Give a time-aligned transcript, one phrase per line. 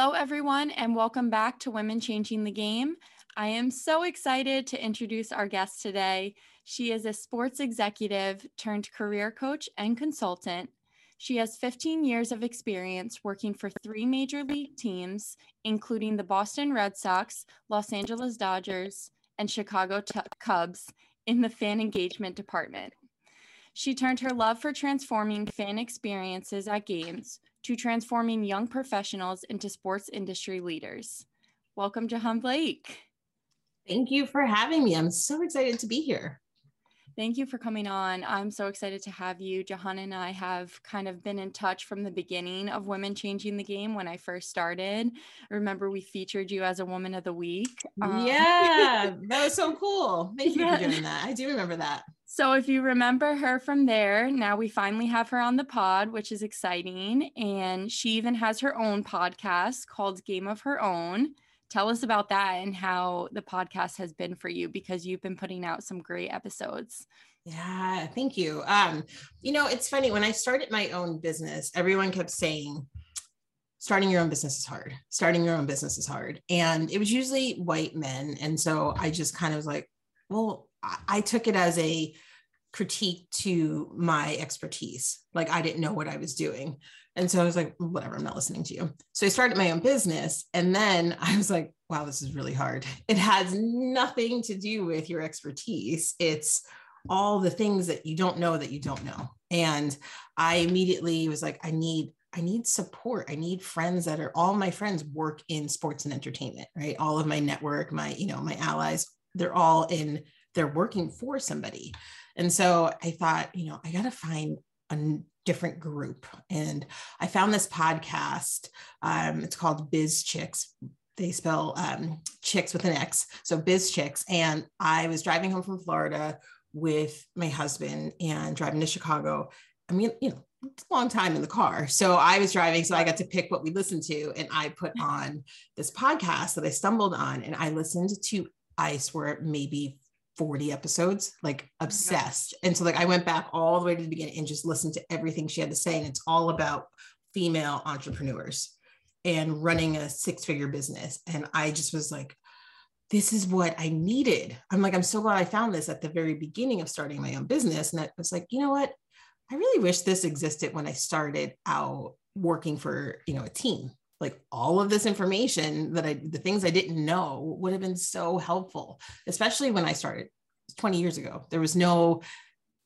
[0.00, 2.94] Hello, everyone, and welcome back to Women Changing the Game.
[3.36, 6.36] I am so excited to introduce our guest today.
[6.62, 10.70] She is a sports executive turned career coach and consultant.
[11.16, 16.72] She has 15 years of experience working for three major league teams, including the Boston
[16.72, 20.86] Red Sox, Los Angeles Dodgers, and Chicago T- Cubs,
[21.26, 22.92] in the fan engagement department.
[23.78, 29.68] She turned her love for transforming fan experiences at games to transforming young professionals into
[29.68, 31.24] sports industry leaders.
[31.76, 32.98] Welcome, Jahan Blake.
[33.86, 34.96] Thank you for having me.
[34.96, 36.40] I'm so excited to be here.
[37.16, 38.24] Thank you for coming on.
[38.24, 39.62] I'm so excited to have you.
[39.62, 43.56] Jahan and I have kind of been in touch from the beginning of Women Changing
[43.56, 45.08] the Game when I first started.
[45.52, 47.80] I remember we featured you as a Woman of the Week.
[48.02, 50.34] Um, yeah, that was so cool.
[50.36, 50.76] Thank you yeah.
[50.76, 51.26] for doing that.
[51.26, 52.02] I do remember that.
[52.30, 56.12] So, if you remember her from there, now we finally have her on the pod,
[56.12, 57.30] which is exciting.
[57.38, 61.30] And she even has her own podcast called Game of Her Own.
[61.70, 65.36] Tell us about that and how the podcast has been for you because you've been
[65.36, 67.06] putting out some great episodes.
[67.46, 68.62] Yeah, thank you.
[68.66, 69.04] Um,
[69.40, 72.86] you know, it's funny when I started my own business, everyone kept saying,
[73.78, 74.94] starting your own business is hard.
[75.08, 76.42] Starting your own business is hard.
[76.50, 78.36] And it was usually white men.
[78.42, 79.88] And so I just kind of was like,
[80.28, 82.14] well, I took it as a
[82.72, 85.20] critique to my expertise.
[85.34, 86.76] Like I didn't know what I was doing.
[87.16, 88.90] And so I was like, whatever, I'm not listening to you.
[89.12, 90.44] So I started my own business.
[90.54, 92.86] And then I was like, wow, this is really hard.
[93.08, 96.14] It has nothing to do with your expertise.
[96.18, 96.62] It's
[97.08, 99.30] all the things that you don't know that you don't know.
[99.50, 99.96] And
[100.36, 103.30] I immediately was like, I need, I need support.
[103.30, 106.96] I need friends that are all my friends work in sports and entertainment, right?
[106.98, 110.22] All of my network, my, you know, my allies, they're all in,
[110.58, 111.94] they're working for somebody.
[112.34, 114.58] And so I thought, you know, I got to find
[114.90, 116.26] a different group.
[116.50, 116.84] And
[117.20, 118.70] I found this podcast.
[119.00, 120.66] Um, it's called Biz Chix.
[121.16, 123.28] They spell um, chicks with an X.
[123.44, 124.24] So Biz Chix.
[124.28, 126.40] And I was driving home from Florida
[126.72, 129.50] with my husband and driving to Chicago.
[129.88, 131.86] I mean, you know, it's a long time in the car.
[131.86, 134.32] So I was driving, so I got to pick what we listened to.
[134.36, 135.44] And I put on
[135.76, 139.98] this podcast that I stumbled on and I listened to I swear maybe
[140.38, 142.54] 40 episodes, like oh obsessed.
[142.62, 144.94] And so like I went back all the way to the beginning and just listened
[144.94, 145.98] to everything she had to say.
[145.98, 146.86] And it's all about
[147.34, 148.70] female entrepreneurs
[149.24, 151.20] and running a six-figure business.
[151.26, 152.34] And I just was like,
[153.10, 154.56] this is what I needed.
[154.70, 157.34] I'm like, I'm so glad I found this at the very beginning of starting my
[157.34, 157.92] own business.
[157.92, 158.92] And I was like, you know what?
[159.50, 163.90] I really wish this existed when I started out working for, you know, a team
[164.20, 167.96] like all of this information that I, the things I didn't know would have been
[167.96, 170.28] so helpful, especially when I started
[170.76, 171.46] 20 years ago.
[171.50, 172.22] There was no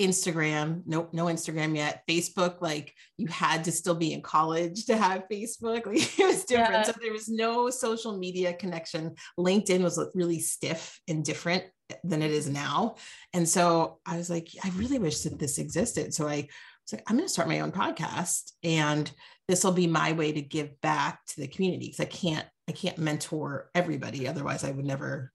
[0.00, 2.02] Instagram, nope, no Instagram yet.
[2.08, 5.86] Facebook, like you had to still be in college to have Facebook.
[5.92, 6.72] Like it was different.
[6.72, 6.82] Yeah.
[6.82, 9.14] So there was no social media connection.
[9.38, 11.64] LinkedIn was really stiff and different
[12.04, 12.96] than it is now.
[13.32, 16.14] And so I was like, I really wish that this existed.
[16.14, 16.48] So I
[16.84, 18.52] was like, I'm going to start my own podcast.
[18.62, 19.10] And
[19.48, 22.72] this will be my way to give back to the community because I can't I
[22.72, 25.32] can't mentor everybody otherwise I would never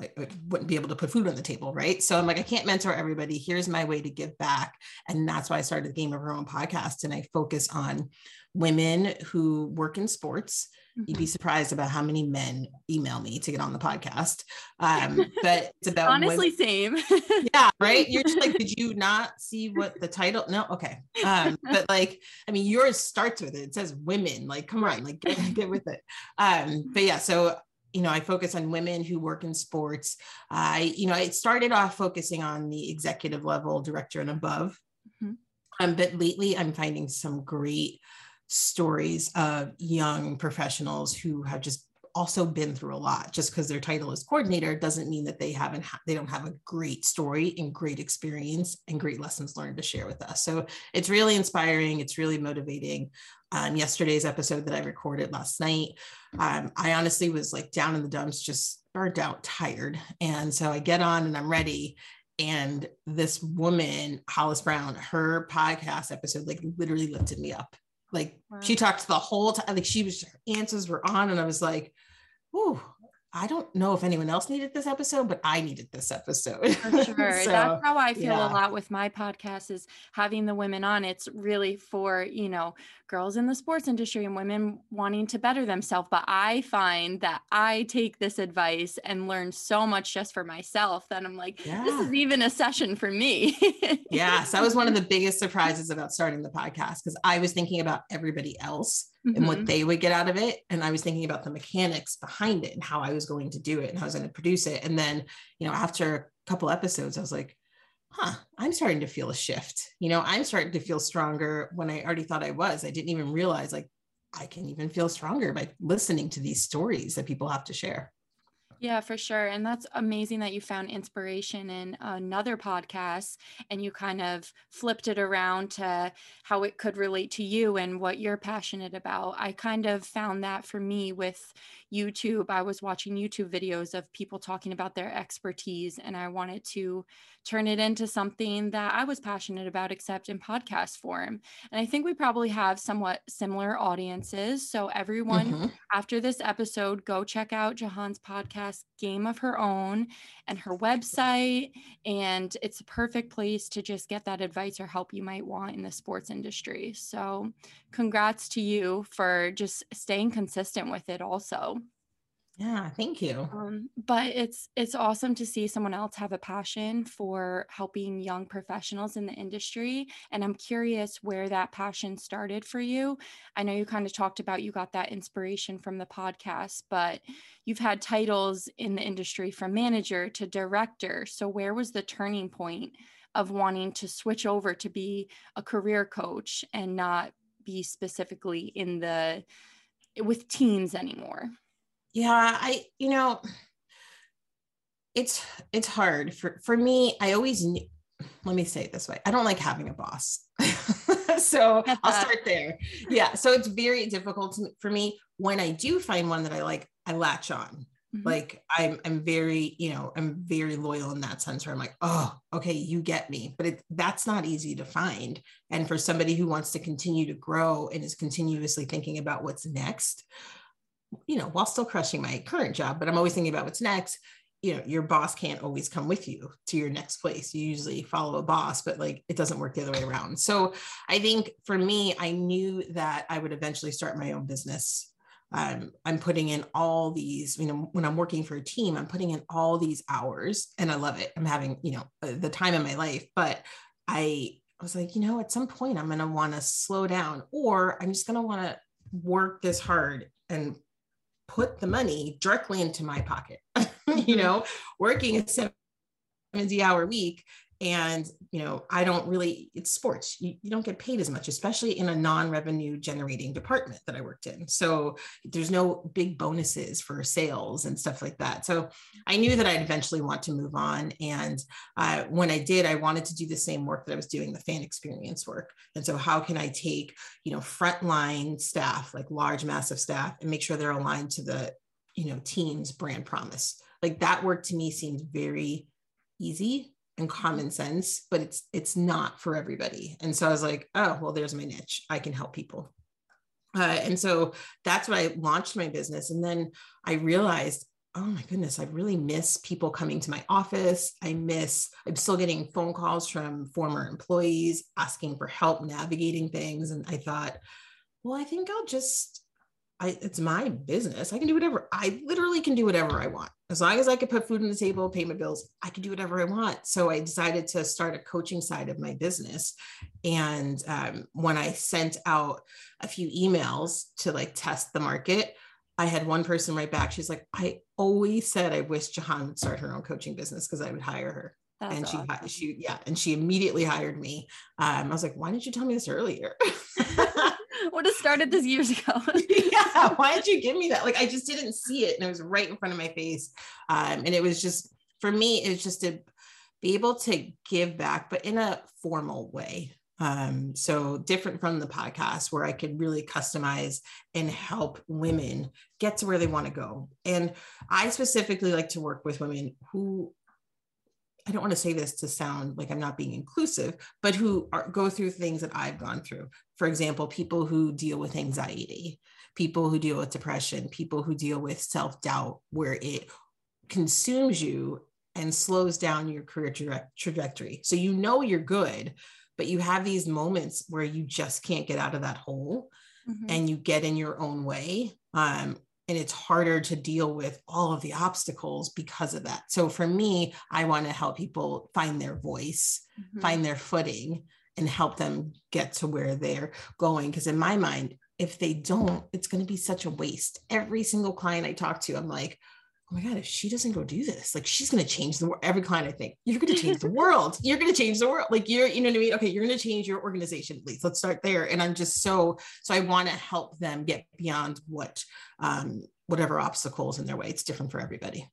[0.00, 0.10] I,
[0.48, 2.02] wouldn't be able to put food on the table, right?
[2.02, 3.38] So I'm like, I can't mentor everybody.
[3.38, 4.74] Here's my way to give back.
[5.08, 7.04] And that's why I started the Game of Her Own podcast.
[7.04, 8.10] And I focus on
[8.54, 10.68] women who work in sports
[10.98, 11.04] Mm-hmm.
[11.08, 14.44] You'd be surprised about how many men email me to get on the podcast.
[14.78, 16.96] Um, but it's about honestly same.
[17.54, 18.08] yeah, right.
[18.08, 20.44] You're just like, did you not see what the title?
[20.48, 21.00] No, okay.
[21.24, 23.62] Um, but like, I mean, yours starts with it.
[23.62, 24.46] It says women.
[24.46, 26.00] Like, come on, like get, get with it.
[26.38, 27.56] Um, but yeah, so
[27.92, 30.16] you know, I focus on women who work in sports.
[30.50, 34.78] I, you know, I started off focusing on the executive level, director and above.
[35.22, 35.34] Mm-hmm.
[35.80, 38.00] Um, but lately I'm finding some great
[38.48, 43.32] stories of young professionals who have just also been through a lot.
[43.32, 46.46] Just because their title is coordinator doesn't mean that they haven't ha- they don't have
[46.46, 50.44] a great story and great experience and great lessons learned to share with us.
[50.44, 53.10] So it's really inspiring it's really motivating.
[53.52, 55.90] Um, yesterday's episode that i recorded last night
[56.40, 59.98] um, i honestly was like down in the dumps just burnt out tired.
[60.20, 61.96] And so i get on and i'm ready.
[62.40, 67.76] And this woman hollis brown her podcast episode like literally lifted me up
[68.14, 68.60] Like wow.
[68.60, 71.60] she talked the whole time, like she was her answers were on, and I was
[71.60, 71.92] like,
[72.56, 72.80] "Ooh,
[73.36, 76.76] I don't know if anyone else needed this episode, but I needed this episode.
[76.76, 77.40] For sure.
[77.42, 78.48] so, That's how I feel yeah.
[78.48, 81.04] a lot with my podcast is having the women on.
[81.04, 82.76] It's really for, you know,
[83.08, 86.06] girls in the sports industry and women wanting to better themselves.
[86.12, 91.08] But I find that I take this advice and learn so much just for myself
[91.08, 91.82] that I'm like, yeah.
[91.82, 93.58] this is even a session for me.
[94.12, 94.52] yes.
[94.52, 97.80] That was one of the biggest surprises about starting the podcast because I was thinking
[97.80, 99.36] about everybody else mm-hmm.
[99.36, 99.66] and what mm-hmm.
[99.66, 100.60] they would get out of it.
[100.70, 103.58] And I was thinking about the mechanics behind it and how I was going to
[103.58, 104.84] do it and how I was going to produce it.
[104.84, 105.24] And then,
[105.58, 107.56] you know, after a couple episodes, I was like,
[108.10, 109.82] huh, I'm starting to feel a shift.
[109.98, 112.84] You know, I'm starting to feel stronger when I already thought I was.
[112.84, 113.88] I didn't even realize like
[114.38, 118.12] I can even feel stronger by listening to these stories that people have to share.
[118.84, 119.46] Yeah, for sure.
[119.46, 123.38] And that's amazing that you found inspiration in another podcast
[123.70, 127.98] and you kind of flipped it around to how it could relate to you and
[127.98, 129.36] what you're passionate about.
[129.38, 131.54] I kind of found that for me with
[131.90, 132.50] YouTube.
[132.50, 137.06] I was watching YouTube videos of people talking about their expertise and I wanted to
[137.44, 141.40] turn it into something that I was passionate about, except in podcast form.
[141.70, 144.70] And I think we probably have somewhat similar audiences.
[144.70, 145.66] So, everyone, mm-hmm.
[145.92, 150.08] after this episode, go check out Jahan's podcast, Game of Her Own,
[150.46, 151.72] and her website.
[152.04, 155.76] And it's a perfect place to just get that advice or help you might want
[155.76, 156.92] in the sports industry.
[156.94, 157.52] So,
[157.92, 161.78] congrats to you for just staying consistent with it, also.
[162.56, 163.48] Yeah, thank you.
[163.52, 168.46] Um, but it's it's awesome to see someone else have a passion for helping young
[168.46, 170.06] professionals in the industry.
[170.30, 173.18] And I'm curious where that passion started for you.
[173.56, 177.20] I know you kind of talked about you got that inspiration from the podcast, but
[177.64, 181.26] you've had titles in the industry from manager to director.
[181.26, 182.92] So where was the turning point
[183.34, 187.32] of wanting to switch over to be a career coach and not
[187.64, 189.44] be specifically in the
[190.22, 191.50] with teams anymore?
[192.14, 193.40] Yeah i you know
[195.14, 196.34] it's it's hard.
[196.34, 197.86] For for me i always knew
[198.44, 200.40] let me say it this way i don't like having a boss.
[201.36, 202.78] So i'll start there.
[203.10, 206.62] Yeah so it's very difficult to, for me when i do find one that i
[206.62, 207.86] like i latch on.
[208.14, 208.28] Mm-hmm.
[208.28, 211.96] like i'm i'm very you know i'm very loyal in that sense where i'm like
[212.00, 213.56] oh okay you get me.
[213.58, 215.40] But it, that's not easy to find.
[215.70, 219.66] And for somebody who wants to continue to grow and is continuously thinking about what's
[219.66, 220.24] next
[221.26, 224.18] you know, while still crushing my current job, but I'm always thinking about what's next.
[224.62, 227.54] You know, your boss can't always come with you to your next place.
[227.54, 230.38] You usually follow a boss, but like it doesn't work the other way around.
[230.38, 230.72] So
[231.08, 235.10] I think for me, I knew that I would eventually start my own business.
[235.52, 239.06] Um, I'm putting in all these, you know, when I'm working for a team, I'm
[239.06, 241.32] putting in all these hours and I love it.
[241.36, 243.62] I'm having, you know, uh, the time of my life, but
[244.08, 247.06] I I was like, you know, at some point I'm going to want to slow
[247.06, 248.78] down or I'm just going to want to
[249.12, 250.76] work this hard and
[251.48, 253.60] put the money directly into my pocket.
[253.76, 254.36] you mm-hmm.
[254.38, 254.64] know,
[254.98, 257.44] working a 70 hour week
[257.80, 260.36] and you know i don't really it's sports.
[260.40, 264.20] You, you don't get paid as much especially in a non-revenue generating department that i
[264.20, 264.68] worked in.
[264.68, 268.64] So there's no big bonuses for sales and stuff like that.
[268.64, 268.88] So
[269.26, 271.12] i knew that i'd eventually want to move on.
[271.20, 271.62] And
[271.96, 274.52] uh, when i did i wanted to do the same work that i was doing
[274.52, 275.72] the fan experience work.
[275.94, 277.14] And so how can i take
[277.44, 281.72] you know frontline staff like large massive staff and make sure they're aligned to the
[282.14, 283.80] you know team's brand promise?
[284.02, 285.86] Like that work to me seemed very
[286.40, 290.16] easy and common sense, but it's it's not for everybody.
[290.20, 292.04] And so I was like, oh, well, there's my niche.
[292.10, 292.92] I can help people.
[293.76, 294.52] Uh, and so
[294.84, 296.30] that's why I launched my business.
[296.30, 296.70] And then
[297.04, 301.12] I realized, oh my goodness, I really miss people coming to my office.
[301.22, 306.92] I miss, I'm still getting phone calls from former employees asking for help navigating things.
[306.92, 307.56] And I thought,
[308.22, 309.44] well, I think I'll just
[310.00, 311.32] I, it's my business.
[311.32, 311.88] I can do whatever.
[311.92, 313.50] I literally can do whatever I want.
[313.70, 316.02] As long as I could put food on the table, pay my bills, I could
[316.02, 316.80] do whatever I want.
[316.84, 319.74] So I decided to start a coaching side of my business.
[320.22, 322.60] And um, when I sent out
[323.00, 325.54] a few emails to like test the market,
[325.96, 327.12] I had one person write back.
[327.12, 330.82] She's like, I always said I wish Jahan would start her own coaching business because
[330.82, 331.56] I would hire her.
[331.80, 332.48] That's and she, awesome.
[332.48, 334.48] she, yeah, and she immediately hired me.
[334.78, 336.54] Um, I was like, why didn't you tell me this earlier?
[337.92, 339.20] would have started this years ago.
[339.48, 340.14] yeah.
[340.14, 341.04] Why did you give me that?
[341.04, 342.16] Like, I just didn't see it.
[342.16, 343.52] And it was right in front of my face.
[343.88, 346.18] Um, and it was just, for me, it's just to
[346.82, 349.92] be able to give back, but in a formal way.
[350.20, 354.00] Um, so different from the podcast where I could really customize
[354.34, 357.08] and help women get to where they want to go.
[357.24, 357.52] And
[357.90, 360.32] I specifically like to work with women who
[361.46, 364.68] I don't want to say this to sound like I'm not being inclusive, but who
[364.72, 366.48] are, go through things that I've gone through.
[366.78, 369.20] For example, people who deal with anxiety,
[369.54, 373.28] people who deal with depression, people who deal with self doubt, where it
[373.88, 375.02] consumes you
[375.34, 377.80] and slows down your career tra- trajectory.
[377.82, 379.14] So you know you're good,
[379.58, 382.88] but you have these moments where you just can't get out of that hole
[383.28, 383.46] mm-hmm.
[383.48, 385.12] and you get in your own way.
[385.32, 385.76] Um,
[386.08, 389.62] and it's harder to deal with all of the obstacles because of that.
[389.68, 393.40] So for me, I want to help people find their voice, mm-hmm.
[393.40, 394.44] find their footing,
[394.76, 397.30] and help them get to where they're going.
[397.30, 400.58] Because in my mind, if they don't, it's going to be such a waste.
[400.68, 402.58] Every single client I talk to, I'm like,
[403.10, 405.46] oh my God, if she doesn't go do this, like she's going to change the
[405.46, 405.62] world.
[405.62, 407.58] Every client I think, you're going to change the world.
[407.62, 408.46] You're going to change the world.
[408.50, 409.34] Like you're, you know what I mean?
[409.34, 411.04] Okay, you're going to change your organization at least.
[411.04, 411.70] Let's start there.
[411.70, 415.22] And I'm just so, so I want to help them get beyond what,
[415.58, 417.48] um, whatever obstacles in their way.
[417.48, 418.48] It's different for everybody.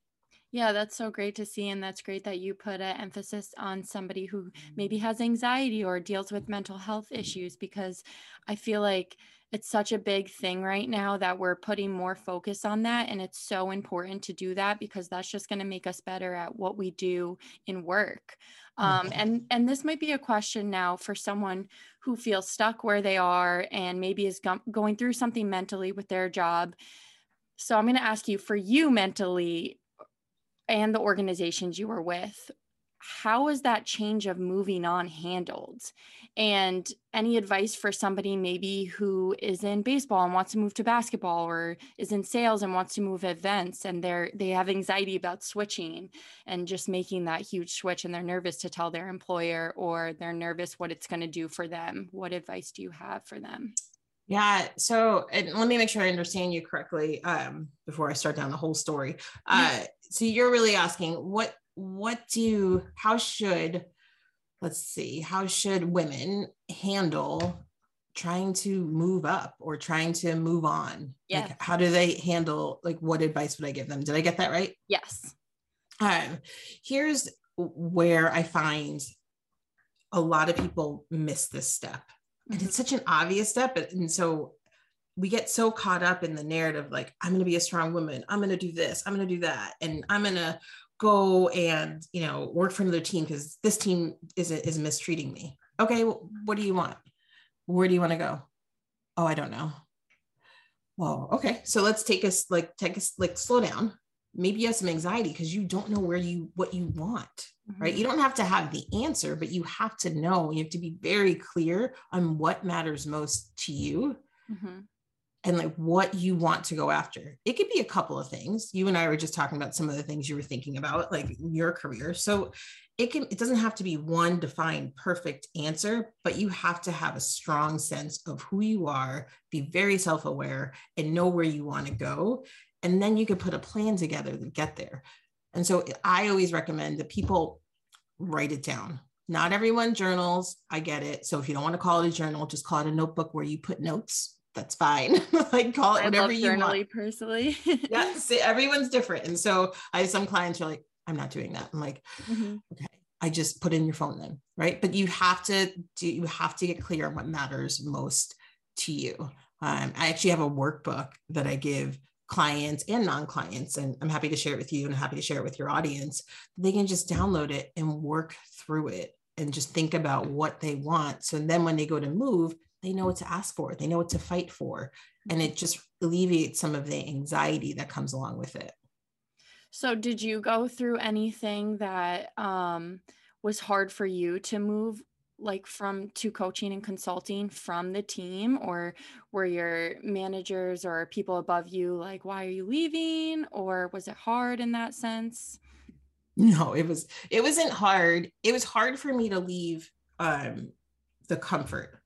[0.52, 1.70] Yeah, that's so great to see.
[1.70, 6.02] And that's great that you put an emphasis on somebody who maybe has anxiety or
[6.02, 8.04] deals with mental health issues because
[8.50, 9.16] I feel like
[9.52, 13.22] it's such a big thing right now that we're putting more focus on that and
[13.22, 16.56] it's so important to do that because that's just going to make us better at
[16.56, 18.38] what we do in work
[18.78, 19.20] um, mm-hmm.
[19.20, 21.68] and and this might be a question now for someone
[22.04, 26.08] who feels stuck where they are and maybe is go- going through something mentally with
[26.08, 26.74] their job
[27.58, 29.78] so i'm going to ask you for you mentally
[30.68, 32.50] and the organizations you were with
[33.24, 35.82] how was that change of moving on handled
[36.38, 40.84] and any advice for somebody maybe who is in baseball and wants to move to
[40.84, 45.16] basketball or is in sales and wants to move events and they're they have anxiety
[45.16, 46.10] about switching
[46.46, 50.34] and just making that huge switch and they're nervous to tell their employer or they're
[50.34, 53.74] nervous what it's going to do for them what advice do you have for them
[54.28, 54.70] yeah.
[54.78, 58.56] So let me make sure I understand you correctly um, before I start down the
[58.56, 59.18] whole story.
[59.46, 63.86] Uh, so you're really asking what what do how should
[64.62, 66.48] let's see how should women
[66.84, 67.66] handle
[68.14, 71.14] trying to move up or trying to move on?
[71.28, 74.04] Yeah like, how do they handle like what advice would i give them?
[74.04, 74.76] Did i get that right?
[74.88, 75.34] Yes.
[76.00, 76.40] Um
[76.84, 79.02] here's where i find
[80.12, 82.02] a lot of people miss this step.
[82.50, 82.54] Mm-hmm.
[82.54, 84.54] and it's such an obvious step and so
[85.16, 87.94] we get so caught up in the narrative like i'm going to be a strong
[87.94, 88.26] woman.
[88.28, 89.04] I'm going to do this.
[89.06, 89.74] I'm going to do that.
[89.82, 90.60] And i'm going to
[91.02, 95.58] go and you know work for another team because this team is is mistreating me.
[95.80, 96.96] Okay well, what do you want?
[97.66, 98.42] Where do you want to go?
[99.18, 99.72] Oh i don't know.
[100.98, 103.94] Well okay so let's take us like take us like slow down.
[104.34, 107.28] Maybe you have some anxiety because you don't know where you what you want
[107.70, 107.82] mm-hmm.
[107.82, 110.52] right you don't have to have the answer but you have to know.
[110.52, 114.16] You have to be very clear on what matters most to you.
[114.52, 114.82] Mm-hmm
[115.44, 117.38] and like what you want to go after.
[117.46, 118.70] It could be a couple of things.
[118.74, 121.12] You and I were just talking about some of the things you were thinking about,
[121.12, 122.14] like your career.
[122.14, 122.52] So
[122.98, 126.92] it can it doesn't have to be one defined perfect answer, but you have to
[126.92, 131.66] have a strong sense of who you are, be very self-aware, and know where you
[131.66, 132.46] want to go.
[132.84, 135.04] And then you can put a plan together to get there.
[135.54, 137.62] And so I always recommend that people
[138.20, 139.00] write it down.
[139.28, 140.58] Not everyone journals.
[140.70, 141.26] I get it.
[141.26, 143.34] So if you don't want to call it a journal, just call it a notebook
[143.34, 145.22] where you put notes that's fine.
[145.52, 146.90] like call it whatever you want.
[146.90, 151.16] Personally, yeah, see, everyone's different, and so I have some clients who are like, "I'm
[151.16, 152.58] not doing that." I'm like, mm-hmm.
[152.74, 152.86] "Okay,
[153.22, 156.08] I just put in your phone then, right?" But you have to do.
[156.08, 158.36] You have to get clear on what matters most
[158.78, 159.16] to you.
[159.62, 162.00] Um, I actually have a workbook that I give
[162.32, 165.40] clients and non-clients and i'm happy to share it with you and happy to share
[165.40, 166.24] it with your audience
[166.58, 170.76] they can just download it and work through it and just think about what they
[170.76, 173.88] want so then when they go to move they know what to ask for, they
[173.88, 174.92] know what to fight for.
[175.30, 178.72] And it just alleviates some of the anxiety that comes along with it.
[179.70, 183.02] So, did you go through anything that um,
[183.44, 185.02] was hard for you to move
[185.40, 188.94] like from to coaching and consulting from the team or
[189.32, 194.14] were your managers or people above you like why are you leaving or was it
[194.14, 195.58] hard in that sense
[196.42, 200.70] no it was it wasn't hard it was hard for me to leave um
[201.30, 202.02] the comfort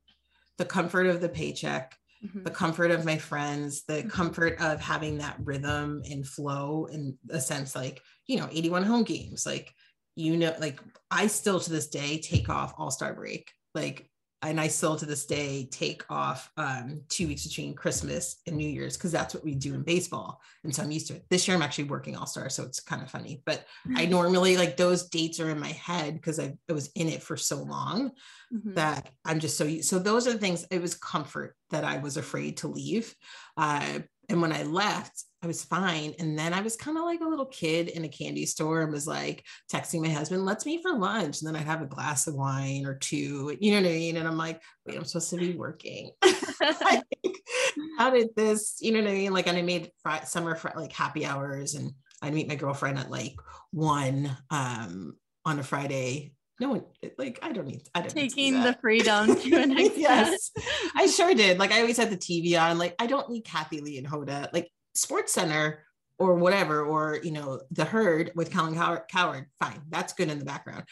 [0.58, 2.44] the comfort of the paycheck, mm-hmm.
[2.44, 4.10] the comfort of my friends, the mm-hmm.
[4.10, 9.04] comfort of having that rhythm and flow in a sense like, you know, 81 home
[9.04, 9.46] games.
[9.46, 9.74] Like,
[10.16, 10.80] you know, like
[11.12, 13.52] I still to this day take off all star break.
[13.74, 14.10] Like
[14.50, 18.68] and I still to this day take off um, two weeks between Christmas and New
[18.68, 20.42] Year's because that's what we do in baseball.
[20.64, 21.26] And so I'm used to it.
[21.30, 23.42] This year I'm actually working All Star, so it's kind of funny.
[23.46, 27.10] But I normally like those dates are in my head because I, I, was in
[27.10, 28.12] it for so long
[28.54, 28.74] mm-hmm.
[28.74, 30.66] that I'm just so so those are the things.
[30.72, 33.14] It was comfort that I was afraid to leave,
[33.58, 34.00] uh,
[34.30, 36.16] and when I left, I was fine.
[36.18, 38.92] And then I was kind of like a little kid in a candy store and
[38.92, 41.40] was like texting my husband, let's meet for lunch.
[41.40, 44.18] And then I'd have a glass of wine or two, you know what I mean?
[44.18, 46.10] And I'm like, wait, I'm supposed to be working.
[48.00, 49.34] how did this, you know what I mean?
[49.34, 51.92] Like, and I made fr- summer fr- like happy hours and
[52.24, 53.36] I'd meet my girlfriend at like
[53.70, 56.84] one um, on a Friday no one
[57.18, 59.98] like I don't need I don't taking do the freedom to an extent.
[59.98, 60.52] yes,
[60.96, 61.60] I sure did.
[61.60, 62.78] Like I always had the TV on.
[62.78, 64.48] Like I don't need Kathie Lee and Hoda.
[64.54, 65.84] Like Sports Center
[66.18, 70.46] or whatever, or you know, the herd with Colin Cowherd, fine, that's good in the
[70.46, 70.84] background.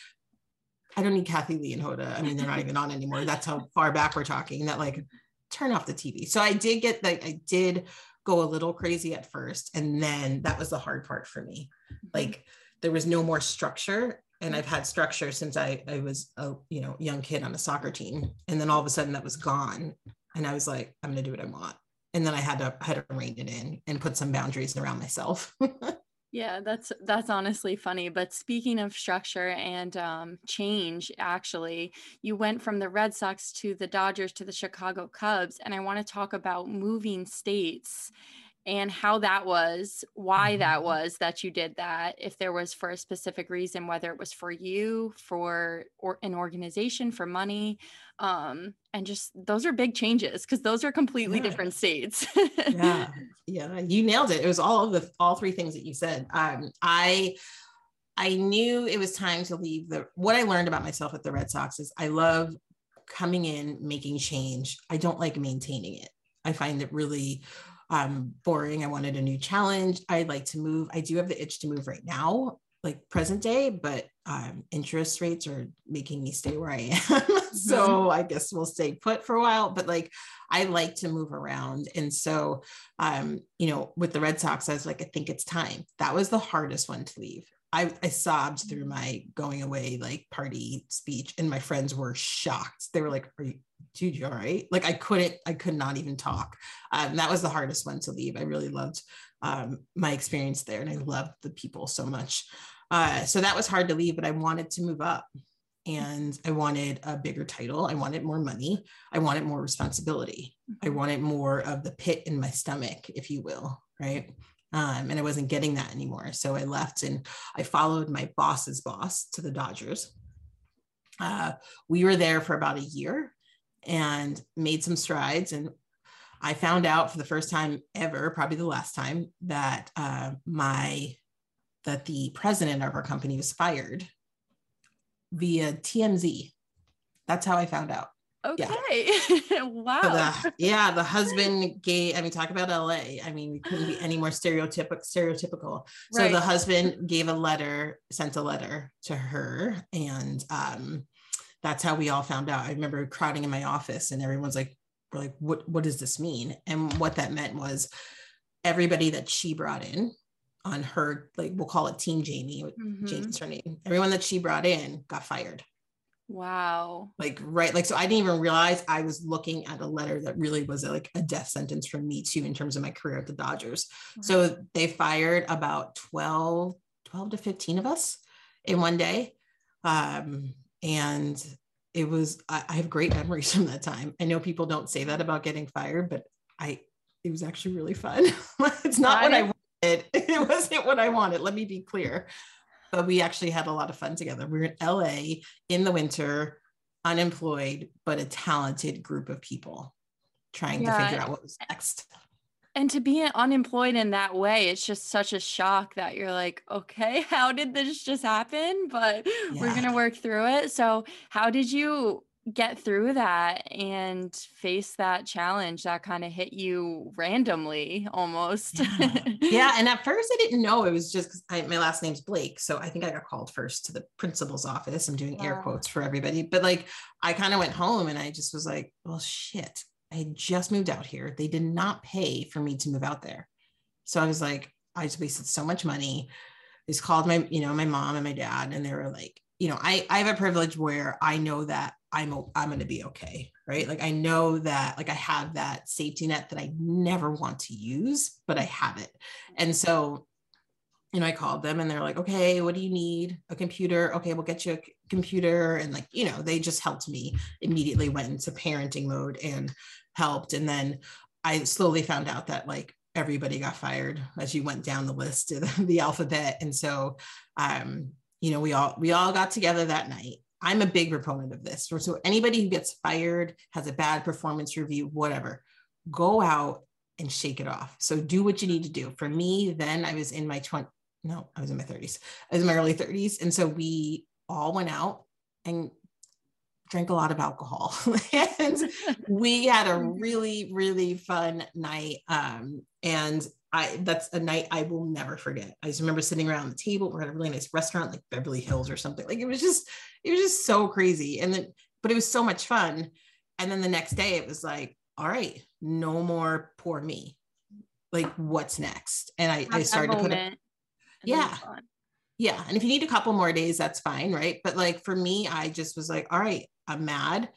[0.96, 2.18] I don't need Kathie Lee and Hoda.
[2.18, 3.26] I mean, they're not even on anymore.
[3.26, 4.66] That's how far back we're talking.
[4.66, 5.04] That like
[5.50, 6.28] turn off the TV.
[6.28, 7.88] So I did get like I did
[8.26, 11.70] go a little crazy at first, and then that was the hard part for me.
[12.14, 12.44] Like
[12.82, 16.82] there was no more structure and I've had structure since I, I was a you
[16.82, 19.38] know young kid on a soccer team and then all of a sudden that was
[19.38, 19.96] gone
[20.36, 21.76] and I was like I'm gonna do what I want
[22.14, 24.78] and then I had to I had to rein it in and put some boundaries
[24.78, 25.56] around myself.
[26.32, 28.10] yeah, that's that's honestly funny.
[28.10, 33.76] But speaking of structure and um, change, actually, you went from the Red Sox to
[33.76, 38.12] the Dodgers to the Chicago Cubs, and I want to talk about moving states
[38.66, 40.86] and how that was, why that mm-hmm.
[40.86, 44.32] was that you did that, if there was for a specific reason, whether it was
[44.32, 47.78] for you, for or an organization, for money,
[48.24, 51.44] um, and just those are big changes because those are completely yeah.
[51.44, 52.26] different states.
[52.70, 53.10] yeah,
[53.48, 54.42] yeah, you nailed it.
[54.42, 56.26] It was all of the all three things that you said.
[56.34, 57.36] Um, I
[58.16, 61.34] I knew it was time to leave the what I learned about myself at the
[61.34, 62.56] Red Sox is I love
[63.10, 64.78] coming in, making change.
[64.90, 66.10] I don't like maintaining it.
[66.46, 67.44] I find it really
[67.90, 68.86] um, boring.
[68.86, 70.00] I wanted a new challenge.
[70.08, 70.88] I'd like to move.
[70.94, 75.20] I do have the itch to move right now, like present day, but um, interest
[75.20, 77.22] rates are making me stay where I am.
[77.54, 78.10] so mm-hmm.
[78.10, 79.70] I guess we'll stay put for a while.
[79.70, 80.12] But like,
[80.50, 81.88] I like to move around.
[81.96, 82.64] And so,
[83.00, 85.86] um, you know, with the Red Sox, I was like, I think it's time.
[86.00, 87.46] That was the hardest one to leave.
[87.74, 92.90] I, I sobbed through my going away like party speech, and my friends were shocked.
[92.94, 93.56] They were like, "Are you,
[93.96, 96.56] dude, you all right?" Like I couldn't, I could not even talk.
[96.92, 98.38] Um, that was the hardest one to leave.
[98.38, 99.02] I really loved
[99.42, 102.46] um, my experience there, and I loved the people so much.
[102.92, 105.26] Uh, so that was hard to leave, but I wanted to move up,
[105.86, 107.86] and I wanted a bigger title.
[107.86, 108.86] I wanted more money.
[109.12, 110.56] I wanted more responsibility.
[110.82, 110.96] I mm-hmm.
[110.96, 114.30] wanted more of the pit in my stomach, if you will, right?
[114.72, 116.32] Um, and I wasn't getting that anymore.
[116.34, 120.12] So I left and I followed my boss's boss to the Dodgers.
[121.20, 121.54] Uh,
[121.88, 123.34] we were there for about a year
[123.86, 125.52] and made some strides.
[125.52, 125.70] And
[126.42, 131.16] I found out for the first time ever, probably the last time, that uh, my
[131.86, 134.08] that the president of our company was fired
[135.34, 136.52] via TMZ.
[137.28, 138.08] That's how I found out.
[138.46, 138.68] Okay.
[139.50, 139.64] Yeah.
[139.64, 140.02] wow.
[140.02, 143.24] So the, yeah, the husband gave, I mean, talk about LA.
[143.26, 145.88] I mean, we couldn't be any more stereotypical stereotypical.
[146.12, 149.78] So the husband gave a letter, sent a letter to her.
[149.94, 151.06] And um,
[151.62, 152.66] that's how we all found out.
[152.66, 154.78] I remember crowding in my office and everyone's like,
[155.14, 156.58] we're like, what, what does this mean?
[156.68, 157.90] And what that meant was
[158.66, 160.12] everybody that she brought in
[160.66, 163.06] on her, like we'll call it Team Jamie, mm-hmm.
[163.06, 163.78] Jamie's her name.
[163.86, 165.64] Everyone that she brought in got fired.
[166.30, 167.12] Wow.
[167.20, 167.74] Like, right.
[167.74, 170.84] Like, so I didn't even realize I was looking at a letter that really was
[170.84, 173.88] like a death sentence for me too, in terms of my career at the Dodgers.
[174.22, 178.18] So they fired about 12, 12 to 15 of us
[178.66, 179.34] in one day.
[179.84, 181.46] Um, and
[181.94, 184.16] it was, I, I have great memories from that time.
[184.20, 186.24] I know people don't say that about getting fired, but
[186.58, 186.80] I,
[187.24, 188.26] it was actually really fun.
[188.84, 189.53] it's not what I
[189.84, 190.06] wanted.
[190.14, 191.42] It wasn't what I wanted.
[191.42, 192.28] Let me be clear
[192.94, 194.46] but we actually had a lot of fun together.
[194.46, 196.62] We were in LA in the winter,
[197.04, 199.96] unemployed, but a talented group of people
[200.54, 200.96] trying yeah.
[200.96, 202.06] to figure out what was next.
[202.76, 206.62] And to be unemployed in that way, it's just such a shock that you're like,
[206.70, 208.90] okay, how did this just happen?
[208.92, 209.60] But yeah.
[209.60, 210.72] we're going to work through it.
[210.72, 216.52] So, how did you get through that and face that challenge that kind of hit
[216.52, 218.80] you randomly almost.
[218.80, 219.20] Yeah.
[219.42, 219.72] yeah.
[219.78, 222.60] And at first I didn't know it was just because my last name's Blake.
[222.60, 225.08] So I think I got called first to the principal's office.
[225.08, 225.46] I'm doing wow.
[225.46, 226.44] air quotes for everybody.
[226.44, 226.88] But like
[227.22, 229.84] I kind of went home and I just was like, well, shit.
[230.12, 231.34] I just moved out here.
[231.36, 233.48] They did not pay for me to move out there.
[234.04, 236.28] So I was like, I just wasted so much money.
[236.88, 239.40] I just called my, you know, my mom and my dad, and they were like,
[239.58, 242.86] you know, I, I have a privilege where I know that I'm I'm going to
[242.86, 243.88] be okay, right?
[243.88, 247.74] Like I know that like I have that safety net that I never want to
[247.74, 249.10] use, but I have it.
[249.58, 250.28] And so
[251.14, 253.38] you know, I called them and they're like, okay, what do you need?
[253.52, 254.16] A computer.
[254.16, 255.76] Okay, we'll get you a computer.
[255.76, 259.72] And like, you know, they just helped me immediately went into parenting mode and
[260.16, 260.54] helped.
[260.54, 261.00] And then
[261.44, 265.52] I slowly found out that like everybody got fired as you went down the list
[265.52, 266.58] of the, the alphabet.
[266.62, 267.18] And so,
[267.58, 270.38] um, you know, we all we all got together that night.
[270.64, 271.92] I'm a big proponent of this.
[272.00, 275.62] So anybody who gets fired, has a bad performance review, whatever,
[276.10, 276.84] go out
[277.20, 277.96] and shake it off.
[278.00, 279.14] So do what you need to do.
[279.18, 280.88] For me, then I was in my 20,
[281.26, 282.18] no, I was in my 30s.
[282.50, 283.42] I was in my early 30s.
[283.42, 285.24] And so we all went out
[285.66, 285.92] and
[286.90, 287.94] drank a lot of alcohol.
[288.60, 288.90] and
[289.28, 292.18] we had a really, really fun night.
[292.30, 295.76] Um, and I that's a night I will never forget.
[295.82, 297.12] I just remember sitting around the table.
[297.12, 299.28] We're at a really nice restaurant, like Beverly Hills or something.
[299.28, 299.90] Like it was just,
[300.24, 301.40] it was just so crazy.
[301.40, 301.68] And then,
[302.04, 303.10] but it was so much fun.
[303.58, 307.36] And then the next day it was like, all right, no more poor me.
[308.12, 309.32] Like what's next?
[309.40, 310.54] And I, I started to put it.
[311.24, 311.58] Yeah.
[312.38, 312.64] Yeah.
[312.68, 314.32] And if you need a couple more days, that's fine.
[314.32, 314.60] Right.
[314.64, 317.50] But like for me, I just was like, all right, I'm mad,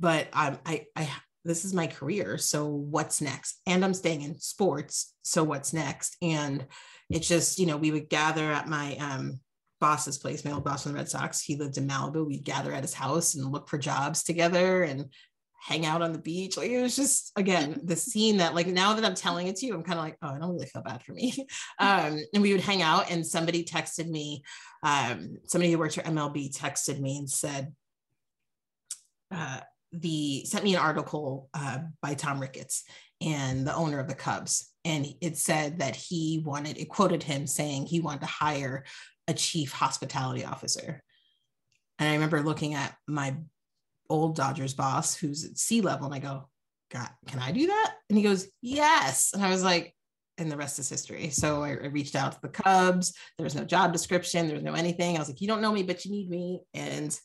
[0.00, 1.10] but I'm, I, I,
[1.44, 2.38] this is my career.
[2.38, 3.60] So what's next?
[3.66, 5.14] And I'm staying in sports.
[5.22, 6.16] So what's next?
[6.22, 6.66] And
[7.10, 9.40] it's just, you know, we would gather at my um,
[9.80, 11.40] boss's place, my old boss from the Red Sox.
[11.40, 12.26] He lived in Malibu.
[12.26, 15.06] We'd gather at his house and look for jobs together and
[15.60, 16.56] hang out on the beach.
[16.56, 19.66] Like it was just, again, the scene that like now that I'm telling it to
[19.66, 21.34] you, I'm kind of like, oh, I don't really feel bad for me.
[21.78, 24.42] um, and we would hang out and somebody texted me,
[24.84, 27.72] um, somebody who works for MLB texted me and said,
[29.32, 29.60] uh,
[29.92, 32.84] the sent me an article uh, by Tom Ricketts
[33.20, 37.46] and the owner of the Cubs, and it said that he wanted it quoted him
[37.46, 38.84] saying he wanted to hire
[39.28, 41.02] a chief hospitality officer.
[41.98, 43.36] And I remember looking at my
[44.10, 46.48] old Dodgers boss who's at C-level, and I go,
[46.90, 47.94] God, can I do that?
[48.08, 49.32] And he goes, Yes.
[49.32, 49.94] And I was like,
[50.38, 51.30] and the rest is history.
[51.30, 53.14] So I, I reached out to the Cubs.
[53.36, 54.46] There was no job description.
[54.46, 55.16] There was no anything.
[55.16, 56.62] I was like, you don't know me, but you need me.
[56.74, 57.18] And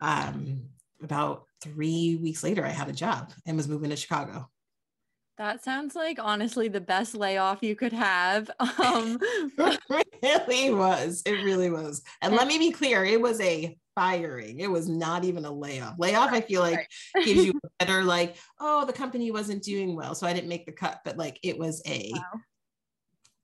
[0.00, 0.62] um,
[1.02, 4.48] about three weeks later, I had a job and was moving to Chicago.
[5.38, 8.50] That sounds like honestly the best layoff you could have.
[8.80, 9.18] Um,
[9.58, 11.22] it really was.
[11.24, 12.02] It really was.
[12.22, 14.60] And let me be clear, it was a firing.
[14.60, 15.94] It was not even a layoff.
[15.98, 16.88] Layoff, I feel like
[17.24, 20.66] gives you a better like, oh, the company wasn't doing well, so I didn't make
[20.66, 21.00] the cut.
[21.04, 22.10] But like, it was a.
[22.14, 22.40] Wow.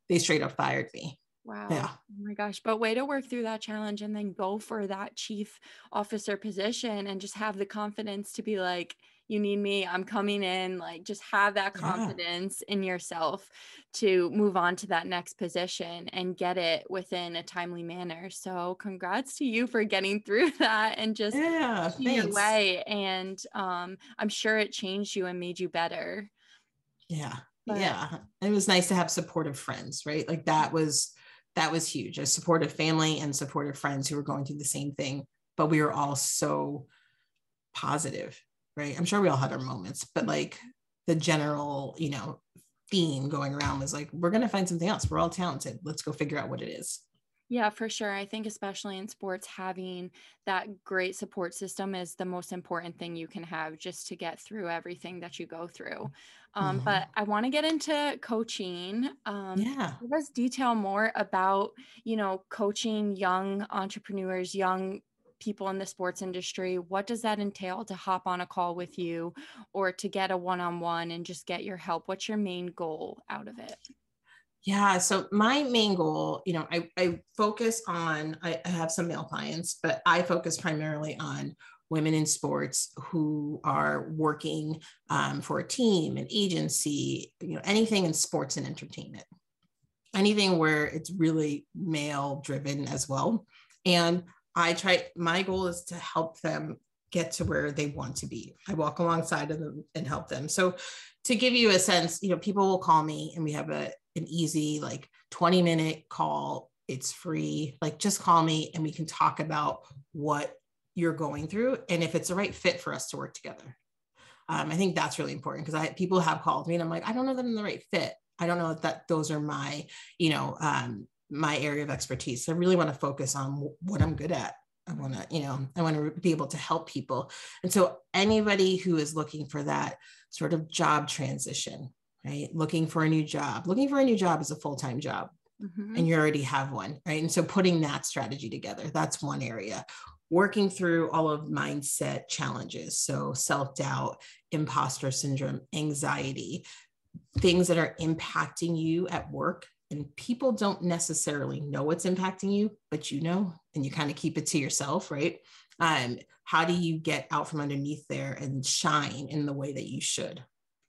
[0.08, 1.18] They straight up fired me.
[1.46, 1.68] Wow.
[1.70, 1.88] Yeah.
[1.88, 2.60] Oh my gosh.
[2.62, 5.60] But way to work through that challenge and then go for that chief
[5.92, 8.96] officer position and just have the confidence to be like,
[9.28, 10.78] you need me, I'm coming in.
[10.78, 12.74] Like, just have that confidence yeah.
[12.74, 13.48] in yourself
[13.94, 18.30] to move on to that next position and get it within a timely manner.
[18.30, 22.82] So, congrats to you for getting through that and just yeah, your way.
[22.86, 26.30] And um, I'm sure it changed you and made you better.
[27.08, 27.34] Yeah.
[27.66, 28.18] But, yeah.
[28.42, 30.28] It was nice to have supportive friends, right?
[30.28, 31.15] Like, that was
[31.56, 32.18] that was huge.
[32.18, 35.24] A supportive family and supportive friends who were going through the same thing,
[35.56, 36.86] but we were all so
[37.74, 38.40] positive,
[38.76, 38.96] right?
[38.96, 40.58] I'm sure we all had our moments, but like
[41.06, 42.40] the general, you know,
[42.90, 45.10] theme going around was like, we're going to find something else.
[45.10, 45.78] We're all talented.
[45.82, 47.00] Let's go figure out what it is.
[47.48, 48.12] Yeah, for sure.
[48.12, 50.10] I think, especially in sports, having
[50.46, 54.40] that great support system is the most important thing you can have just to get
[54.40, 56.10] through everything that you go through.
[56.54, 56.84] Um, mm-hmm.
[56.84, 59.10] But I want to get into coaching.
[59.26, 59.92] Um, yeah.
[60.00, 61.70] Give us detail more about,
[62.02, 65.02] you know, coaching young entrepreneurs, young
[65.38, 66.78] people in the sports industry.
[66.78, 69.34] What does that entail to hop on a call with you
[69.72, 72.08] or to get a one on one and just get your help?
[72.08, 73.76] What's your main goal out of it?
[74.66, 74.98] Yeah.
[74.98, 79.22] So my main goal, you know, I, I focus on, I, I have some male
[79.22, 81.54] clients, but I focus primarily on
[81.88, 88.06] women in sports who are working um, for a team, an agency, you know, anything
[88.06, 89.22] in sports and entertainment,
[90.16, 93.46] anything where it's really male driven as well.
[93.84, 94.24] And
[94.56, 96.78] I try, my goal is to help them
[97.12, 98.56] get to where they want to be.
[98.68, 100.48] I walk alongside of them and help them.
[100.48, 100.74] So
[101.24, 103.92] to give you a sense, you know, people will call me and we have a
[104.16, 106.70] an easy like 20 minute call.
[106.88, 107.78] It's free.
[107.80, 109.80] Like just call me and we can talk about
[110.12, 110.52] what
[110.94, 113.76] you're going through and if it's the right fit for us to work together.
[114.48, 117.08] Um, I think that's really important because I people have called me and I'm like,
[117.08, 118.14] I don't know that I'm the right fit.
[118.38, 119.86] I don't know if that those are my,
[120.18, 122.44] you know, um, my area of expertise.
[122.44, 124.54] so I really want to focus on what I'm good at.
[124.88, 127.32] I want to, you know, I want to be able to help people.
[127.64, 129.96] And so anybody who is looking for that
[130.30, 131.90] sort of job transition,
[132.26, 132.48] right?
[132.52, 133.66] Looking for a new job.
[133.66, 135.30] Looking for a new job is a full time job.
[135.62, 135.96] Mm-hmm.
[135.96, 137.20] And you already have one, right?
[137.20, 139.86] And so putting that strategy together, that's one area.
[140.28, 142.98] Working through all of mindset challenges.
[142.98, 146.66] So self doubt, imposter syndrome, anxiety,
[147.38, 149.66] things that are impacting you at work.
[149.90, 154.16] And people don't necessarily know what's impacting you, but you know, and you kind of
[154.16, 155.38] keep it to yourself, right?
[155.78, 159.86] Um, how do you get out from underneath there and shine in the way that
[159.86, 160.42] you should?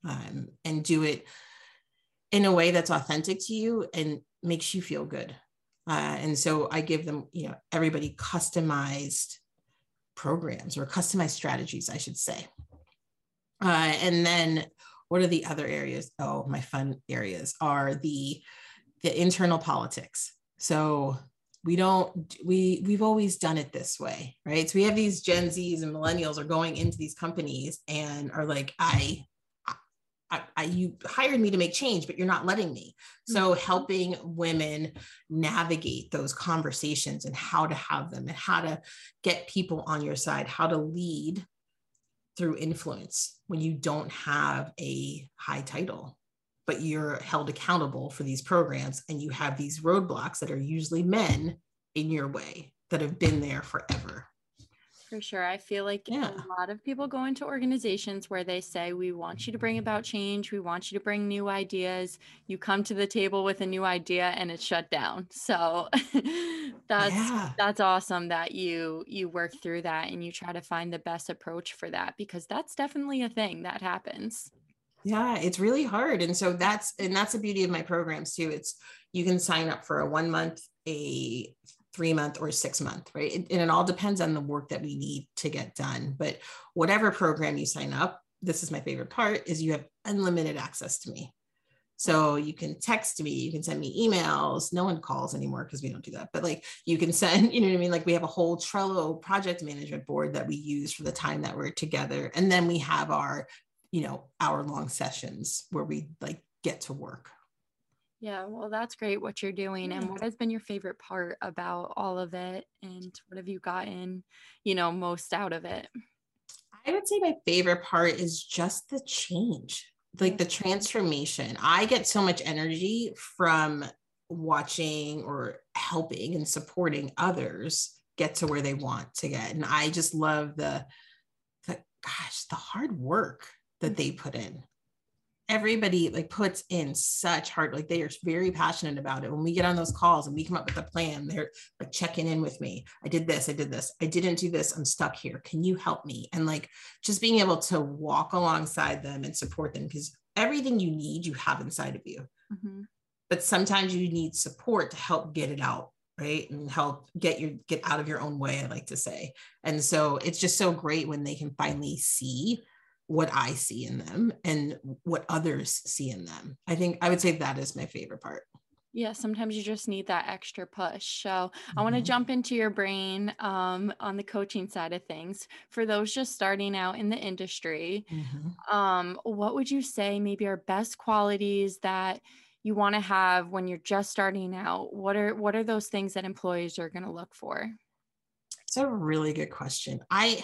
[0.08, 1.26] Um, and do it
[2.32, 5.36] in a way that's authentic to you and makes you feel good.
[5.90, 9.36] Uh, and so I give them, you know, everybody customized
[10.16, 12.48] programs or customized strategies, I should say.
[13.62, 14.66] Uh, and then
[15.10, 16.12] what are the other areas?
[16.20, 18.42] Oh, my fun areas are the
[19.04, 20.34] the internal politics.
[20.58, 21.18] So
[21.64, 24.70] we don't we we've always done it this way, right?
[24.70, 28.46] So we have these Gen Zs and millennials are going into these companies and are
[28.46, 29.26] like, I
[30.30, 32.96] I, I, you hired me to make change, but you're not letting me.
[33.28, 33.66] So mm-hmm.
[33.66, 34.94] helping women
[35.30, 38.82] navigate those conversations and how to have them and how to
[39.24, 41.46] get people on your side, how to lead
[42.38, 46.18] through influence when you don't have a high title,
[46.68, 51.04] but you're held accountable for these programs and you have these roadblocks that are usually
[51.04, 51.58] men
[51.96, 54.28] in your way that have been there forever.
[55.10, 55.46] For sure.
[55.46, 56.32] I feel like yeah.
[56.32, 59.78] a lot of people go into organizations where they say, We want you to bring
[59.78, 60.52] about change.
[60.52, 62.20] We want you to bring new ideas.
[62.48, 65.28] You come to the table with a new idea and it's shut down.
[65.32, 65.88] So
[66.90, 67.52] that's yeah.
[67.58, 71.30] that's awesome that you you work through that and you try to find the best
[71.30, 74.52] approach for that because that's definitely a thing that happens.
[75.06, 76.22] Yeah, it's really hard.
[76.22, 78.50] And so that's and that's the beauty of my programs too.
[78.50, 78.76] It's
[79.14, 81.54] you can sign up for a one month, a
[81.98, 83.34] three month or six month, right?
[83.34, 86.14] and it all depends on the work that we need to get done.
[86.16, 86.38] But
[86.76, 91.00] whatever program you sign up, this is my favorite part, is you have unlimited access
[91.00, 91.34] to me.
[91.96, 94.72] So you can text me, you can send me emails.
[94.72, 96.30] No one calls anymore because we don't do that.
[96.32, 97.92] But like you can send, you know what I mean?
[97.92, 101.42] Like we have a whole Trello project management board that we use for the time
[101.42, 102.32] that we're together.
[102.36, 103.48] And then we have our,
[103.92, 107.32] you know, hour long sessions where we like get to work.
[108.20, 109.92] Yeah, well, that's great what you're doing.
[109.92, 112.66] And what has been your favorite part about all of it?
[112.82, 114.24] And what have you gotten,
[114.64, 115.88] you know, most out of it?
[116.86, 120.64] I would say my favorite part is just the change, like the mm-hmm.
[120.64, 121.58] transformation.
[121.62, 123.86] I get so much energy from
[124.30, 129.54] watching or helping and supporting others get to where they want to get.
[129.54, 130.86] And I just love the,
[131.68, 133.48] the gosh, the hard work
[133.82, 133.96] that mm-hmm.
[133.96, 134.64] they put in
[135.50, 139.32] everybody like puts in such hard like they are very passionate about it.
[139.32, 141.92] When we get on those calls and we come up with a plan they're like
[141.92, 142.86] checking in with me.
[143.04, 143.94] I did this i did this.
[144.02, 144.76] I didn't do this.
[144.76, 145.42] I'm stuck here.
[145.46, 146.28] Can you help me?
[146.34, 146.70] And like
[147.04, 151.34] just being able to walk alongside them and support them because everything you need you
[151.34, 152.28] have inside of you.
[152.54, 152.84] Mm-hmm.
[153.30, 156.50] but sometimes you need support to help get it out right?
[156.50, 159.34] And help get your get out of your own way i like to say.
[159.64, 162.64] And so it's just so great when they can finally see
[163.08, 166.58] what I see in them and what others see in them.
[166.68, 168.44] I think I would say that is my favorite part.
[168.94, 171.22] Yeah, sometimes you just need that extra push.
[171.22, 171.80] So mm-hmm.
[171.80, 175.48] I want to jump into your brain um, on the coaching side of things.
[175.70, 178.76] For those just starting out in the industry, mm-hmm.
[178.76, 182.22] um, what would you say maybe are best qualities that
[182.64, 184.94] you want to have when you're just starting out?
[184.94, 187.70] What are what are those things that employees are going to look for?
[188.64, 190.00] It's a really good question.
[190.10, 190.44] I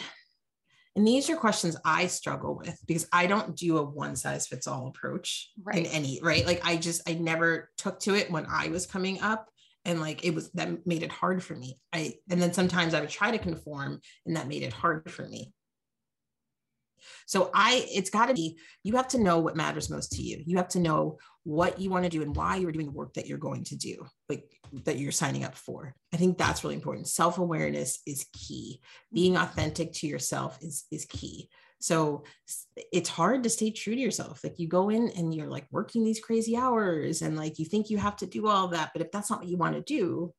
[0.95, 4.67] and these are questions I struggle with because I don't do a one size fits
[4.67, 5.77] all approach right.
[5.77, 6.45] in any, right?
[6.45, 9.49] Like I just, I never took to it when I was coming up.
[9.85, 11.77] And like it was that made it hard for me.
[11.91, 15.27] I, and then sometimes I would try to conform and that made it hard for
[15.27, 15.51] me.
[17.25, 20.43] So I, it's got to be, you have to know what matters most to you.
[20.45, 23.13] You have to know what you want to do and why you're doing the work
[23.13, 24.45] that you're going to do, like
[24.85, 25.93] that you're signing up for.
[26.13, 27.07] I think that's really important.
[27.07, 28.81] Self awareness is key.
[29.11, 31.49] Being authentic to yourself is, is key.
[31.83, 32.23] So
[32.93, 34.39] it's hard to stay true to yourself.
[34.41, 37.89] Like you go in and you're like working these crazy hours and like you think
[37.89, 38.91] you have to do all that.
[38.93, 40.33] But if that's not what you want to do,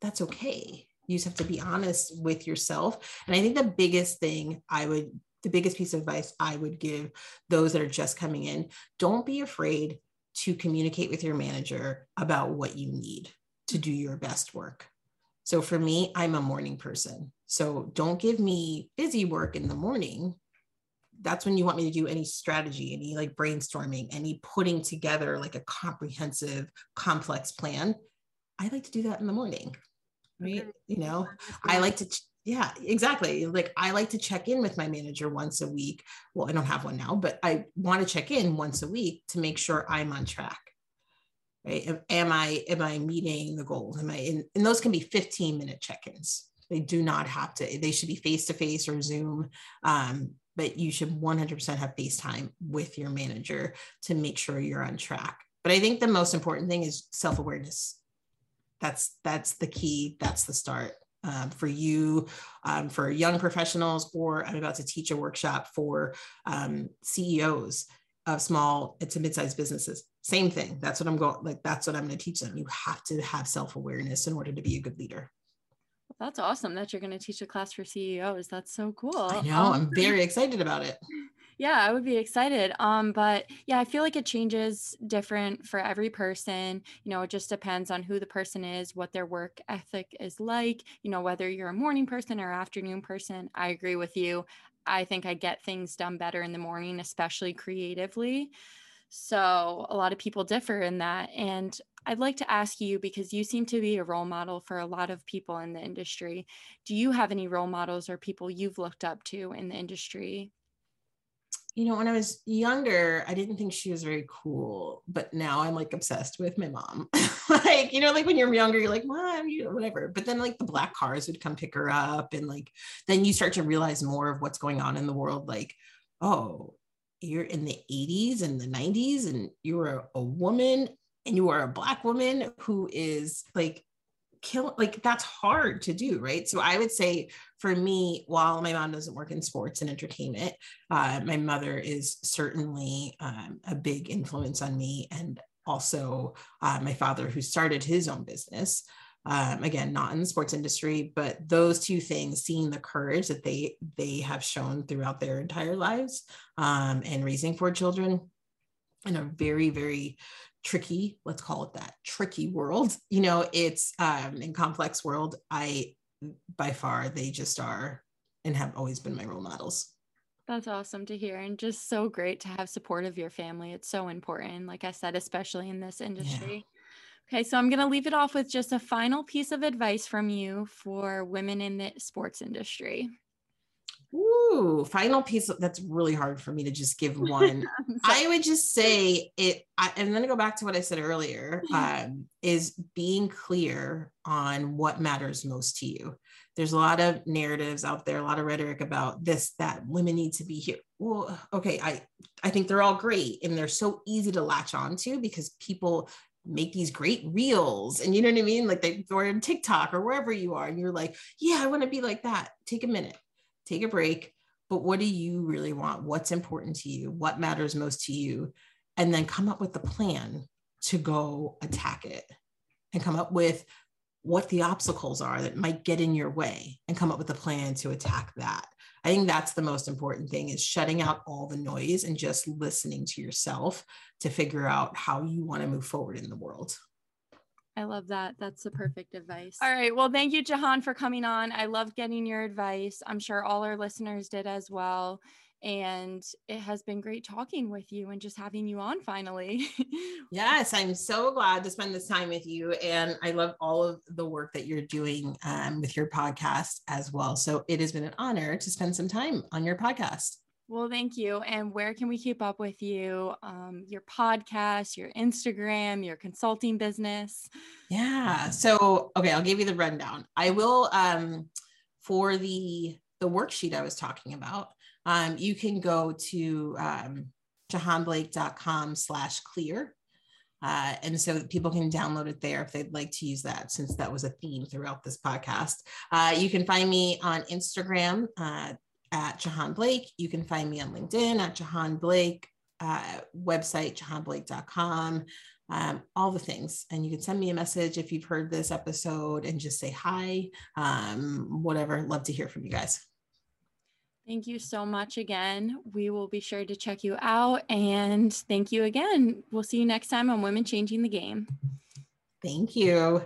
[0.00, 0.88] that's okay.
[1.06, 3.22] You just have to be honest with yourself.
[3.28, 5.10] And I think the biggest thing I would
[5.42, 7.10] the biggest piece of advice I would give
[7.48, 9.98] those that are just coming in don't be afraid
[10.34, 13.30] to communicate with your manager about what you need
[13.68, 14.86] to do your best work.
[15.44, 17.32] So for me, I'm a morning person.
[17.46, 20.34] So don't give me busy work in the morning.
[21.22, 25.38] That's when you want me to do any strategy, any like brainstorming, any putting together
[25.38, 27.94] like a comprehensive, complex plan.
[28.58, 29.76] I like to do that in the morning.
[30.38, 30.66] Right.
[30.86, 31.28] You know,
[31.66, 33.46] I like to yeah, exactly.
[33.46, 36.02] Like I like to check in with my manager once a week.
[36.34, 39.22] Well, I don't have one now, but I want to check in once a week
[39.28, 40.58] to make sure I'm on track.
[41.64, 42.00] Right?
[42.08, 43.98] Am I am I meeting the goals?
[44.00, 46.48] Am I in and those can be 15 minute check-ins.
[46.70, 49.50] They do not have to, they should be face-to-face or Zoom.
[49.82, 54.96] Um, but you should 100% have FaceTime with your manager to make sure you're on
[54.96, 55.40] track.
[55.64, 57.98] But I think the most important thing is self-awareness.
[58.80, 60.16] That's that's the key.
[60.20, 60.92] That's the start
[61.24, 62.26] um, for you,
[62.64, 66.14] um, for young professionals, or I'm about to teach a workshop for
[66.46, 67.86] um, CEOs
[68.26, 70.04] of small to mid-sized businesses.
[70.22, 70.78] Same thing.
[70.80, 72.56] That's what I'm going like that's what I'm going to teach them.
[72.56, 75.30] You have to have self-awareness in order to be a good leader.
[76.18, 78.48] That's awesome that you're going to teach a class for CEOs.
[78.48, 79.16] That's so cool.
[79.16, 79.72] I know.
[79.72, 80.98] I'm very excited about it.
[81.60, 82.72] Yeah, I would be excited.
[82.78, 86.82] Um, but yeah, I feel like it changes different for every person.
[87.04, 90.40] You know, it just depends on who the person is, what their work ethic is
[90.40, 93.50] like, you know, whether you're a morning person or afternoon person.
[93.54, 94.46] I agree with you.
[94.86, 98.48] I think I get things done better in the morning, especially creatively.
[99.10, 101.30] So a lot of people differ in that.
[101.36, 104.78] And I'd like to ask you because you seem to be a role model for
[104.78, 106.46] a lot of people in the industry.
[106.86, 110.52] Do you have any role models or people you've looked up to in the industry?
[111.80, 115.60] You know, when I was younger, I didn't think she was very cool, but now
[115.62, 117.08] I'm like obsessed with my mom.
[117.48, 120.08] like, you know, like when you're younger, you're like, mom, you know, whatever.
[120.08, 122.70] But then like the black cars would come pick her up, and like
[123.08, 125.48] then you start to realize more of what's going on in the world.
[125.48, 125.74] Like,
[126.20, 126.74] oh,
[127.22, 130.86] you're in the 80s and the 90s, and you were a woman
[131.24, 133.82] and you are a black woman who is like
[134.42, 136.48] kill like that's hard to do right?
[136.48, 140.54] So i would say for me while my mom doesn't work in sports and entertainment
[140.90, 146.94] uh, my mother is certainly um, a big influence on me and also uh, my
[146.94, 148.84] father who started his own business
[149.26, 153.44] um, again not in the sports industry but those two things seeing the courage that
[153.44, 156.24] they they have shown throughout their entire lives
[156.56, 158.20] um, and raising four children
[159.06, 160.16] in a very very
[160.62, 162.96] tricky let's call it that tricky world.
[163.10, 165.94] You know it's um in complex world i
[166.56, 168.02] by far they just are
[168.44, 169.92] and have always been my role models.
[170.46, 173.72] That's awesome to hear and just so great to have support of your family.
[173.72, 176.64] It's so important like i said especially in this industry.
[177.32, 177.38] Yeah.
[177.38, 180.06] okay so i'm going to leave it off with just a final piece of advice
[180.06, 183.08] from you for women in the sports industry
[184.12, 187.66] Ooh, final piece that's really hard for me to just give one.
[188.04, 190.98] I would just say it, I, and then to go back to what I said
[190.98, 196.16] earlier, um, is being clear on what matters most to you.
[196.56, 200.16] There's a lot of narratives out there, a lot of rhetoric about this, that women
[200.16, 200.78] need to be here.
[200.98, 202.02] Well, okay, I
[202.42, 206.10] I think they're all great and they're so easy to latch onto because people
[206.44, 208.66] make these great reels and you know what I mean?
[208.66, 211.82] Like they or in TikTok or wherever you are, and you're like, yeah, I want
[211.82, 212.50] to be like that.
[212.66, 213.16] Take a minute
[213.66, 214.32] take a break.
[214.68, 216.04] But what do you really want?
[216.04, 217.10] What's important to you?
[217.10, 218.52] What matters most to you?
[218.96, 220.44] And then come up with the plan
[220.82, 222.24] to go attack it
[222.92, 223.64] and come up with
[224.22, 227.34] what the obstacles are that might get in your way and come up with a
[227.34, 228.66] plan to attack that.
[229.02, 232.46] I think that's the most important thing is shutting out all the noise and just
[232.46, 233.82] listening to yourself
[234.20, 236.76] to figure out how you want to move forward in the world.
[237.76, 238.34] I love that.
[238.38, 239.58] That's the perfect advice.
[239.62, 239.94] All right.
[239.94, 241.52] Well, thank you, Jahan, for coming on.
[241.52, 243.02] I love getting your advice.
[243.06, 245.20] I'm sure all our listeners did as well.
[245.62, 249.68] And it has been great talking with you and just having you on finally.
[250.32, 252.72] yes, I'm so glad to spend this time with you.
[252.72, 257.12] And I love all of the work that you're doing um, with your podcast as
[257.12, 257.36] well.
[257.36, 260.36] So it has been an honor to spend some time on your podcast.
[260.70, 261.38] Well, thank you.
[261.40, 263.34] And where can we keep up with you?
[263.42, 267.48] Um, your podcast, your Instagram, your consulting business?
[267.90, 268.50] Yeah.
[268.50, 270.26] So, okay, I'll give you the rundown.
[270.36, 271.48] I will um,
[272.02, 274.68] for the the worksheet I was talking about.
[275.06, 277.26] Um, you can go to um,
[278.94, 279.96] slash clear.
[280.62, 283.96] Uh, and so people can download it there if they'd like to use that, since
[283.96, 285.74] that was a theme throughout this podcast.
[286.12, 288.74] Uh, you can find me on Instagram, uh,
[289.12, 290.10] at Jahan Blake.
[290.16, 292.48] You can find me on LinkedIn at Jahan Blake,
[292.80, 295.24] uh, website, jahanblake.com,
[295.68, 296.86] um, all the things.
[296.90, 299.90] And you can send me a message if you've heard this episode and just say
[299.90, 302.02] hi, um, whatever.
[302.02, 303.04] Love to hear from you guys.
[304.26, 305.78] Thank you so much again.
[305.92, 307.62] We will be sure to check you out.
[307.68, 309.42] And thank you again.
[309.50, 311.48] We'll see you next time on Women Changing the Game.
[312.42, 313.22] Thank you.